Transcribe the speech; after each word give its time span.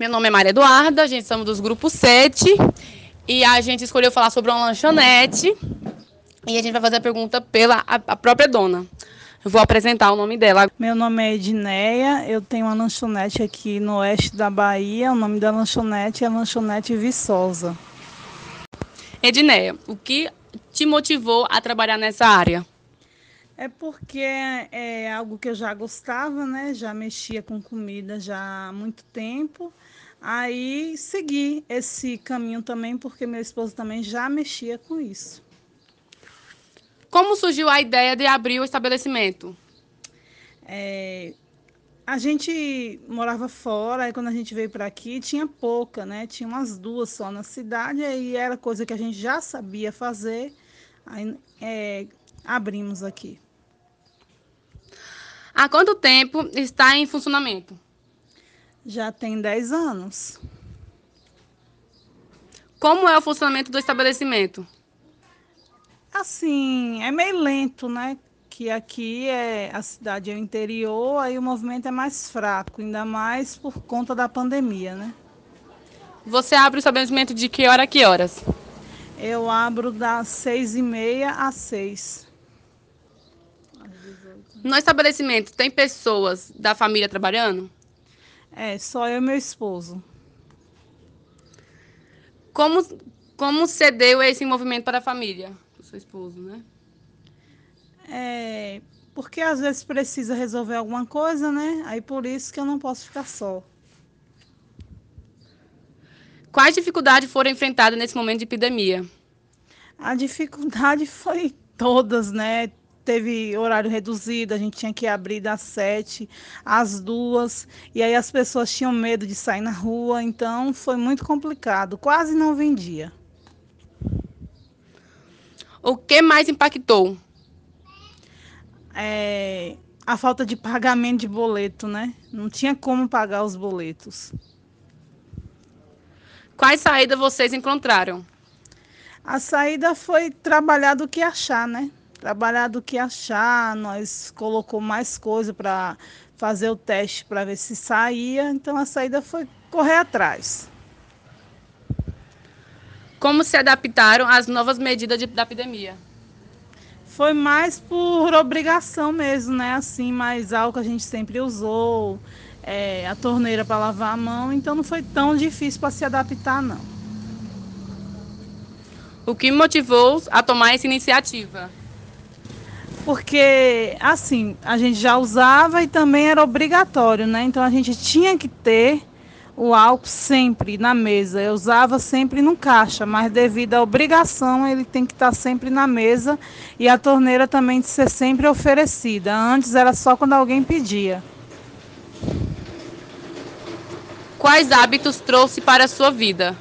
Meu 0.00 0.08
nome 0.08 0.28
é 0.28 0.30
Maria 0.30 0.48
Eduarda, 0.48 1.02
a 1.02 1.06
gente 1.06 1.26
somos 1.26 1.44
dos 1.44 1.60
grupos 1.60 1.92
7 1.92 2.56
e 3.28 3.44
a 3.44 3.60
gente 3.60 3.84
escolheu 3.84 4.10
falar 4.10 4.30
sobre 4.30 4.50
uma 4.50 4.64
lanchonete 4.64 5.54
e 6.46 6.56
a 6.56 6.62
gente 6.62 6.72
vai 6.72 6.80
fazer 6.80 6.96
a 6.96 7.00
pergunta 7.02 7.38
pela 7.38 7.84
a, 7.86 7.96
a 8.06 8.16
própria 8.16 8.48
dona. 8.48 8.86
Eu 9.44 9.50
vou 9.50 9.60
apresentar 9.60 10.10
o 10.10 10.16
nome 10.16 10.38
dela. 10.38 10.70
Meu 10.78 10.94
nome 10.94 11.22
é 11.22 11.34
Edneia, 11.34 12.24
eu 12.26 12.40
tenho 12.40 12.64
uma 12.64 12.72
lanchonete 12.72 13.42
aqui 13.42 13.78
no 13.78 13.98
oeste 13.98 14.34
da 14.34 14.48
Bahia. 14.48 15.12
O 15.12 15.14
nome 15.14 15.38
da 15.38 15.50
lanchonete 15.50 16.24
é 16.24 16.30
Lanchonete 16.30 16.96
Viçosa. 16.96 17.76
Edneia, 19.22 19.76
o 19.86 19.94
que 19.94 20.30
te 20.72 20.86
motivou 20.86 21.46
a 21.50 21.60
trabalhar 21.60 21.98
nessa 21.98 22.26
área? 22.26 22.64
É 23.60 23.68
porque 23.68 24.20
é 24.20 25.12
algo 25.12 25.36
que 25.36 25.50
eu 25.50 25.54
já 25.54 25.74
gostava, 25.74 26.46
né? 26.46 26.72
Já 26.72 26.94
mexia 26.94 27.42
com 27.42 27.60
comida 27.60 28.18
já 28.18 28.68
há 28.68 28.72
muito 28.72 29.04
tempo. 29.04 29.70
Aí 30.18 30.96
segui 30.96 31.62
esse 31.68 32.16
caminho 32.16 32.62
também, 32.62 32.96
porque 32.96 33.26
meu 33.26 33.38
esposo 33.38 33.74
também 33.74 34.02
já 34.02 34.30
mexia 34.30 34.78
com 34.78 34.98
isso. 34.98 35.42
Como 37.10 37.36
surgiu 37.36 37.68
a 37.68 37.78
ideia 37.78 38.16
de 38.16 38.24
abrir 38.24 38.60
o 38.60 38.64
estabelecimento? 38.64 39.54
É, 40.64 41.34
a 42.06 42.16
gente 42.16 42.98
morava 43.06 43.46
fora, 43.46 44.04
aí 44.04 44.12
quando 44.14 44.28
a 44.28 44.32
gente 44.32 44.54
veio 44.54 44.70
para 44.70 44.86
aqui 44.86 45.20
tinha 45.20 45.46
pouca, 45.46 46.06
né? 46.06 46.26
Tinha 46.26 46.48
umas 46.48 46.78
duas 46.78 47.10
só 47.10 47.30
na 47.30 47.42
cidade, 47.42 48.02
aí 48.02 48.36
era 48.36 48.56
coisa 48.56 48.86
que 48.86 48.94
a 48.94 48.98
gente 48.98 49.18
já 49.18 49.38
sabia 49.42 49.92
fazer. 49.92 50.54
Aí 51.04 51.36
é, 51.60 52.06
abrimos 52.42 53.02
aqui. 53.02 53.38
Há 55.54 55.68
quanto 55.68 55.94
tempo 55.94 56.48
está 56.54 56.96
em 56.96 57.06
funcionamento? 57.06 57.78
Já 58.84 59.12
tem 59.12 59.40
10 59.40 59.72
anos. 59.72 60.40
Como 62.78 63.08
é 63.08 63.16
o 63.18 63.20
funcionamento 63.20 63.70
do 63.70 63.78
estabelecimento? 63.78 64.66
Assim, 66.12 67.02
é 67.02 67.10
meio 67.10 67.38
lento, 67.38 67.88
né? 67.88 68.16
Que 68.48 68.70
aqui 68.70 69.28
é 69.28 69.70
a 69.72 69.82
cidade 69.82 70.30
é 70.30 70.34
o 70.34 70.38
interior, 70.38 71.18
aí 71.18 71.38
o 71.38 71.42
movimento 71.42 71.86
é 71.86 71.90
mais 71.90 72.30
fraco, 72.30 72.80
ainda 72.80 73.04
mais 73.04 73.56
por 73.56 73.80
conta 73.82 74.14
da 74.14 74.28
pandemia, 74.28 74.94
né? 74.94 75.14
Você 76.26 76.54
abre 76.54 76.78
o 76.78 76.80
estabelecimento 76.80 77.32
de 77.32 77.48
que 77.48 77.66
hora 77.68 77.84
a 77.84 77.86
que 77.86 78.04
horas? 78.04 78.44
Eu 79.18 79.50
abro 79.50 79.92
das 79.92 80.28
seis 80.28 80.74
e 80.74 80.82
meia 80.82 81.32
às 81.32 81.54
seis. 81.54 82.26
No 84.62 84.76
estabelecimento 84.76 85.52
tem 85.52 85.70
pessoas 85.70 86.52
da 86.54 86.74
família 86.74 87.08
trabalhando? 87.08 87.70
É, 88.52 88.78
só 88.78 89.08
eu 89.08 89.18
e 89.18 89.20
meu 89.20 89.36
esposo. 89.36 90.02
Como, 92.52 92.82
como 93.36 93.66
cedeu 93.66 94.22
esse 94.22 94.44
movimento 94.44 94.84
para 94.84 94.98
a 94.98 95.00
família? 95.00 95.52
O 95.78 95.82
seu 95.82 95.96
esposo, 95.96 96.40
né? 96.40 96.62
É, 98.08 98.82
porque 99.14 99.40
às 99.40 99.60
vezes 99.60 99.84
precisa 99.84 100.34
resolver 100.34 100.74
alguma 100.74 101.06
coisa, 101.06 101.52
né? 101.52 101.82
Aí 101.86 102.00
por 102.00 102.26
isso 102.26 102.52
que 102.52 102.58
eu 102.58 102.64
não 102.64 102.78
posso 102.78 103.06
ficar 103.06 103.26
só. 103.26 103.62
Quais 106.50 106.74
dificuldades 106.74 107.30
foram 107.30 107.50
enfrentadas 107.50 107.98
nesse 107.98 108.16
momento 108.16 108.38
de 108.38 108.44
epidemia? 108.44 109.06
A 109.96 110.14
dificuldade 110.14 111.06
foi 111.06 111.54
todas, 111.76 112.32
né? 112.32 112.72
Teve 113.04 113.56
horário 113.56 113.90
reduzido, 113.90 114.54
a 114.54 114.58
gente 114.58 114.76
tinha 114.76 114.92
que 114.92 115.06
abrir 115.06 115.40
das 115.40 115.60
sete 115.60 116.28
às 116.64 117.00
duas, 117.00 117.66
e 117.94 118.02
aí 118.02 118.14
as 118.14 118.30
pessoas 118.30 118.74
tinham 118.74 118.92
medo 118.92 119.26
de 119.26 119.34
sair 119.34 119.60
na 119.60 119.70
rua, 119.70 120.22
então 120.22 120.72
foi 120.72 120.96
muito 120.96 121.24
complicado, 121.24 121.96
quase 121.98 122.34
não 122.34 122.54
vendia. 122.54 123.12
O 125.82 125.96
que 125.96 126.20
mais 126.20 126.48
impactou? 126.48 127.16
É, 128.94 129.76
a 130.06 130.16
falta 130.16 130.44
de 130.44 130.56
pagamento 130.56 131.20
de 131.20 131.28
boleto, 131.28 131.86
né? 131.86 132.14
Não 132.32 132.50
tinha 132.50 132.74
como 132.74 133.08
pagar 133.08 133.44
os 133.44 133.56
boletos. 133.56 134.32
Quais 136.56 136.80
saídas 136.82 137.18
vocês 137.18 137.54
encontraram? 137.54 138.26
A 139.24 139.38
saída 139.38 139.94
foi 139.94 140.30
trabalhar 140.30 140.94
do 140.94 141.08
que 141.08 141.22
achar, 141.22 141.66
né? 141.66 141.90
Trabalhar 142.20 142.68
do 142.68 142.82
que 142.82 142.98
achar, 142.98 143.74
nós 143.74 144.30
colocou 144.36 144.80
mais 144.80 145.16
coisa 145.16 145.54
para 145.54 145.96
fazer 146.36 146.70
o 146.70 146.76
teste 146.76 147.24
para 147.24 147.44
ver 147.44 147.56
se 147.56 147.74
saía, 147.74 148.50
então 148.50 148.76
a 148.76 148.86
saída 148.86 149.22
foi 149.22 149.48
correr 149.70 149.96
atrás. 149.96 150.68
Como 153.18 153.42
se 153.42 153.56
adaptaram 153.56 154.26
às 154.26 154.46
novas 154.46 154.78
medidas 154.78 155.18
de, 155.18 155.26
da 155.26 155.42
epidemia? 155.42 155.94
Foi 157.06 157.32
mais 157.32 157.78
por 157.78 158.32
obrigação 158.32 159.12
mesmo, 159.12 159.54
né? 159.54 159.74
Assim, 159.74 160.12
mais 160.12 160.52
álcool 160.52 160.78
a 160.78 160.82
gente 160.82 161.02
sempre 161.02 161.40
usou, 161.40 162.18
é, 162.62 163.06
a 163.06 163.14
torneira 163.14 163.64
para 163.64 163.78
lavar 163.78 164.14
a 164.14 164.16
mão, 164.16 164.52
então 164.52 164.74
não 164.74 164.84
foi 164.84 165.02
tão 165.02 165.36
difícil 165.36 165.80
para 165.80 165.90
se 165.90 166.04
adaptar, 166.04 166.62
não. 166.62 166.80
O 169.26 169.34
que 169.34 169.50
motivou 169.50 170.22
a 170.30 170.42
tomar 170.42 170.74
essa 170.74 170.86
iniciativa? 170.86 171.70
Porque 173.04 173.96
assim, 174.00 174.56
a 174.64 174.76
gente 174.78 174.98
já 174.98 175.16
usava 175.16 175.82
e 175.82 175.88
também 175.88 176.28
era 176.28 176.42
obrigatório, 176.42 177.26
né? 177.26 177.42
Então 177.42 177.62
a 177.62 177.70
gente 177.70 177.94
tinha 177.96 178.36
que 178.36 178.48
ter 178.48 179.02
o 179.56 179.74
álcool 179.74 180.06
sempre 180.06 180.78
na 180.78 180.94
mesa. 180.94 181.42
Eu 181.42 181.52
usava 181.52 181.98
sempre 181.98 182.40
no 182.40 182.56
caixa, 182.56 183.04
mas 183.04 183.30
devido 183.30 183.74
à 183.74 183.82
obrigação, 183.82 184.66
ele 184.66 184.84
tem 184.84 185.04
que 185.04 185.12
estar 185.12 185.34
sempre 185.34 185.68
na 185.68 185.86
mesa 185.86 186.38
e 186.78 186.88
a 186.88 186.96
torneira 186.96 187.46
também 187.46 187.80
de 187.80 187.86
ser 187.86 188.08
sempre 188.08 188.46
oferecida. 188.46 189.36
Antes 189.36 189.74
era 189.74 189.92
só 189.92 190.16
quando 190.16 190.32
alguém 190.32 190.62
pedia. 190.62 191.22
Quais 194.38 194.72
hábitos 194.72 195.20
trouxe 195.20 195.60
para 195.60 195.84
a 195.84 195.88
sua 195.88 196.10
vida? 196.10 196.56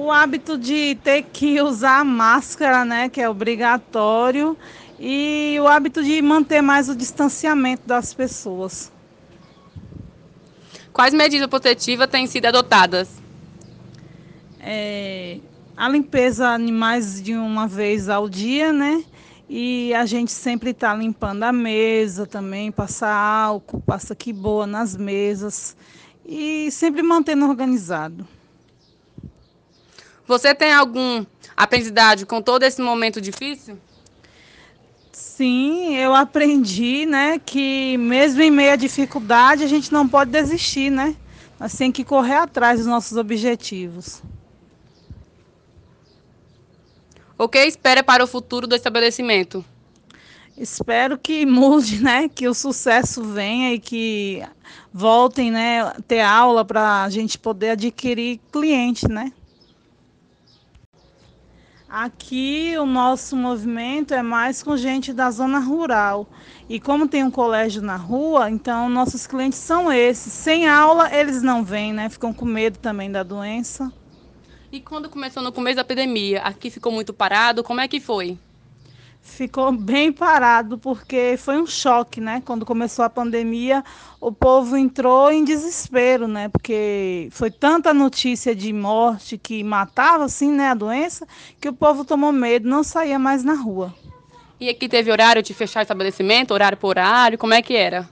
O 0.00 0.10
hábito 0.10 0.56
de 0.56 0.94
ter 1.04 1.24
que 1.24 1.60
usar 1.60 2.02
máscara, 2.06 2.86
né, 2.86 3.10
que 3.10 3.20
é 3.20 3.28
obrigatório, 3.28 4.56
e 4.98 5.58
o 5.60 5.68
hábito 5.68 6.02
de 6.02 6.22
manter 6.22 6.62
mais 6.62 6.88
o 6.88 6.96
distanciamento 6.96 7.86
das 7.86 8.14
pessoas. 8.14 8.90
Quais 10.90 11.12
medidas 11.12 11.46
protetivas 11.48 12.08
têm 12.08 12.26
sido 12.26 12.46
adotadas? 12.46 13.10
É, 14.58 15.38
a 15.76 15.86
limpeza 15.86 16.48
animais 16.48 17.22
de 17.22 17.34
uma 17.34 17.68
vez 17.68 18.08
ao 18.08 18.26
dia, 18.26 18.72
né? 18.72 19.04
E 19.50 19.92
a 19.92 20.06
gente 20.06 20.32
sempre 20.32 20.70
está 20.70 20.94
limpando 20.94 21.42
a 21.42 21.52
mesa 21.52 22.26
também, 22.26 22.72
passa 22.72 23.06
álcool, 23.06 23.80
passa 23.80 24.14
que 24.14 24.32
boa 24.32 24.66
nas 24.66 24.96
mesas 24.96 25.76
e 26.24 26.70
sempre 26.70 27.02
mantendo 27.02 27.46
organizado. 27.46 28.26
Você 30.30 30.54
tem 30.54 30.72
algum 30.72 31.26
aprendizado 31.56 32.24
com 32.24 32.40
todo 32.40 32.62
esse 32.62 32.80
momento 32.80 33.20
difícil? 33.20 33.76
Sim, 35.10 35.96
eu 35.96 36.14
aprendi, 36.14 37.04
né, 37.04 37.40
que 37.44 37.96
mesmo 37.96 38.40
em 38.40 38.48
meio 38.48 38.74
à 38.74 38.76
dificuldade, 38.76 39.64
a 39.64 39.66
gente 39.66 39.92
não 39.92 40.08
pode 40.08 40.30
desistir, 40.30 40.88
né? 40.88 41.16
Nós 41.58 41.74
temos 41.74 41.96
que 41.96 42.04
correr 42.04 42.36
atrás 42.36 42.78
dos 42.78 42.86
nossos 42.86 43.18
objetivos. 43.18 44.22
O 47.36 47.48
que 47.48 47.58
espera 47.64 48.00
para 48.00 48.22
o 48.22 48.28
futuro 48.28 48.68
do 48.68 48.76
estabelecimento? 48.76 49.64
Espero 50.56 51.18
que 51.18 51.44
mude, 51.44 52.00
né? 52.00 52.28
Que 52.28 52.46
o 52.46 52.54
sucesso 52.54 53.24
venha 53.24 53.74
e 53.74 53.80
que 53.80 54.44
voltem, 54.92 55.50
né? 55.50 55.92
Ter 56.06 56.20
aula 56.20 56.64
para 56.64 57.02
a 57.02 57.10
gente 57.10 57.36
poder 57.36 57.70
adquirir 57.70 58.38
cliente, 58.52 59.08
né? 59.08 59.32
Aqui 61.90 62.78
o 62.78 62.86
nosso 62.86 63.34
movimento 63.34 64.14
é 64.14 64.22
mais 64.22 64.62
com 64.62 64.76
gente 64.76 65.12
da 65.12 65.28
zona 65.28 65.58
rural. 65.58 66.24
E 66.68 66.78
como 66.78 67.08
tem 67.08 67.24
um 67.24 67.32
colégio 67.32 67.82
na 67.82 67.96
rua, 67.96 68.48
então 68.48 68.88
nossos 68.88 69.26
clientes 69.26 69.58
são 69.58 69.92
esses. 69.92 70.32
Sem 70.32 70.68
aula 70.68 71.12
eles 71.12 71.42
não 71.42 71.64
vêm, 71.64 71.92
né? 71.92 72.08
Ficam 72.08 72.32
com 72.32 72.44
medo 72.44 72.78
também 72.78 73.10
da 73.10 73.24
doença. 73.24 73.92
E 74.70 74.80
quando 74.80 75.10
começou 75.10 75.42
no 75.42 75.50
começo 75.50 75.74
da 75.74 75.82
epidemia, 75.82 76.42
aqui 76.42 76.70
ficou 76.70 76.92
muito 76.92 77.12
parado, 77.12 77.64
como 77.64 77.80
é 77.80 77.88
que 77.88 77.98
foi? 77.98 78.38
Ficou 79.22 79.72
bem 79.72 80.12
parado 80.12 80.78
porque 80.78 81.36
foi 81.38 81.60
um 81.60 81.66
choque, 81.66 82.20
né? 82.20 82.42
Quando 82.44 82.66
começou 82.66 83.04
a 83.04 83.10
pandemia, 83.10 83.84
o 84.20 84.32
povo 84.32 84.76
entrou 84.76 85.30
em 85.30 85.44
desespero, 85.44 86.26
né? 86.26 86.48
Porque 86.48 87.28
foi 87.30 87.50
tanta 87.50 87.94
notícia 87.94 88.54
de 88.54 88.72
morte 88.72 89.38
que 89.38 89.62
matava 89.62 90.24
assim, 90.24 90.50
né, 90.50 90.68
a 90.68 90.74
doença, 90.74 91.26
que 91.60 91.68
o 91.68 91.72
povo 91.72 92.04
tomou 92.04 92.32
medo, 92.32 92.68
não 92.68 92.82
saía 92.82 93.18
mais 93.18 93.44
na 93.44 93.54
rua. 93.54 93.94
E 94.60 94.68
aqui 94.68 94.88
teve 94.88 95.10
horário 95.10 95.42
de 95.42 95.54
fechar 95.54 95.82
estabelecimento, 95.82 96.52
horário 96.52 96.76
por 96.76 96.88
horário, 96.88 97.38
como 97.38 97.54
é 97.54 97.62
que 97.62 97.74
era? 97.74 98.06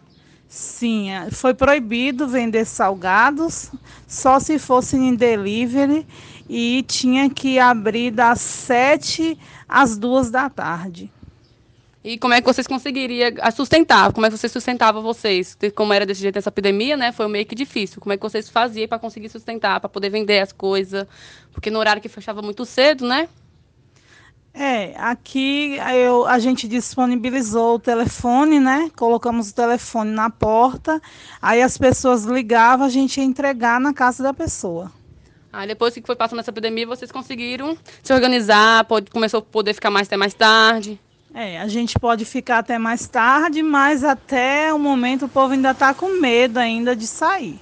Sim, 0.48 1.10
é, 1.10 1.30
foi 1.30 1.52
proibido 1.52 2.26
vender 2.26 2.64
salgados, 2.64 3.70
só 4.06 4.40
se 4.40 4.58
fossem 4.58 5.08
em 5.08 5.14
delivery 5.14 6.06
e 6.48 6.82
tinha 6.82 7.28
que 7.28 7.58
abrir 7.58 8.10
das 8.10 8.40
7 8.40 9.38
às 9.68 9.98
2 9.98 10.30
da 10.30 10.48
tarde. 10.48 11.10
E 12.02 12.16
como 12.16 12.32
é 12.32 12.40
que 12.40 12.46
vocês 12.46 12.66
conseguiriam 12.66 13.32
sustentar? 13.54 14.12
Como 14.12 14.24
é 14.24 14.30
que 14.30 14.38
vocês 14.38 14.52
sustentavam 14.52 15.02
vocês? 15.02 15.58
Como 15.74 15.92
era 15.92 16.06
desse 16.06 16.22
jeito 16.22 16.38
essa 16.38 16.48
epidemia, 16.48 16.96
né? 16.96 17.12
Foi 17.12 17.28
meio 17.28 17.44
que 17.44 17.54
difícil. 17.54 18.00
Como 18.00 18.12
é 18.12 18.16
que 18.16 18.22
vocês 18.22 18.48
faziam 18.48 18.88
para 18.88 18.98
conseguir 18.98 19.28
sustentar, 19.28 19.78
para 19.80 19.88
poder 19.88 20.08
vender 20.08 20.40
as 20.40 20.52
coisas? 20.52 21.06
Porque 21.52 21.70
no 21.70 21.78
horário 21.78 22.00
que 22.00 22.08
fechava 22.08 22.40
muito 22.40 22.64
cedo, 22.64 23.06
né? 23.06 23.28
É, 24.54 24.94
aqui 24.98 25.76
eu, 25.94 26.26
a 26.26 26.38
gente 26.38 26.66
disponibilizou 26.66 27.74
o 27.74 27.78
telefone, 27.78 28.58
né? 28.58 28.90
Colocamos 28.96 29.50
o 29.50 29.54
telefone 29.54 30.10
na 30.10 30.30
porta, 30.30 31.00
aí 31.42 31.60
as 31.60 31.76
pessoas 31.76 32.24
ligavam, 32.24 32.86
a 32.86 32.88
gente 32.88 33.18
ia 33.20 33.24
entregar 33.24 33.80
na 33.80 33.92
casa 33.92 34.22
da 34.22 34.32
pessoa. 34.32 34.90
Aí 35.52 35.66
depois 35.66 35.94
que 35.94 36.02
foi 36.02 36.16
passando 36.16 36.40
essa 36.40 36.50
epidemia, 36.50 36.86
vocês 36.86 37.10
conseguiram 37.10 37.76
se 38.02 38.12
organizar, 38.12 38.84
pode, 38.84 39.10
começou 39.10 39.38
a 39.38 39.42
poder 39.42 39.74
ficar 39.74 39.90
mais 39.90 40.06
até 40.06 40.16
mais 40.16 40.34
tarde. 40.34 41.00
É, 41.34 41.60
a 41.60 41.68
gente 41.68 41.98
pode 41.98 42.24
ficar 42.24 42.58
até 42.58 42.78
mais 42.78 43.06
tarde, 43.06 43.62
mas 43.62 44.02
até 44.02 44.72
o 44.72 44.78
momento 44.78 45.26
o 45.26 45.28
povo 45.28 45.52
ainda 45.52 45.72
está 45.72 45.92
com 45.94 46.20
medo 46.20 46.58
ainda 46.58 46.96
de 46.96 47.06
sair. 47.06 47.60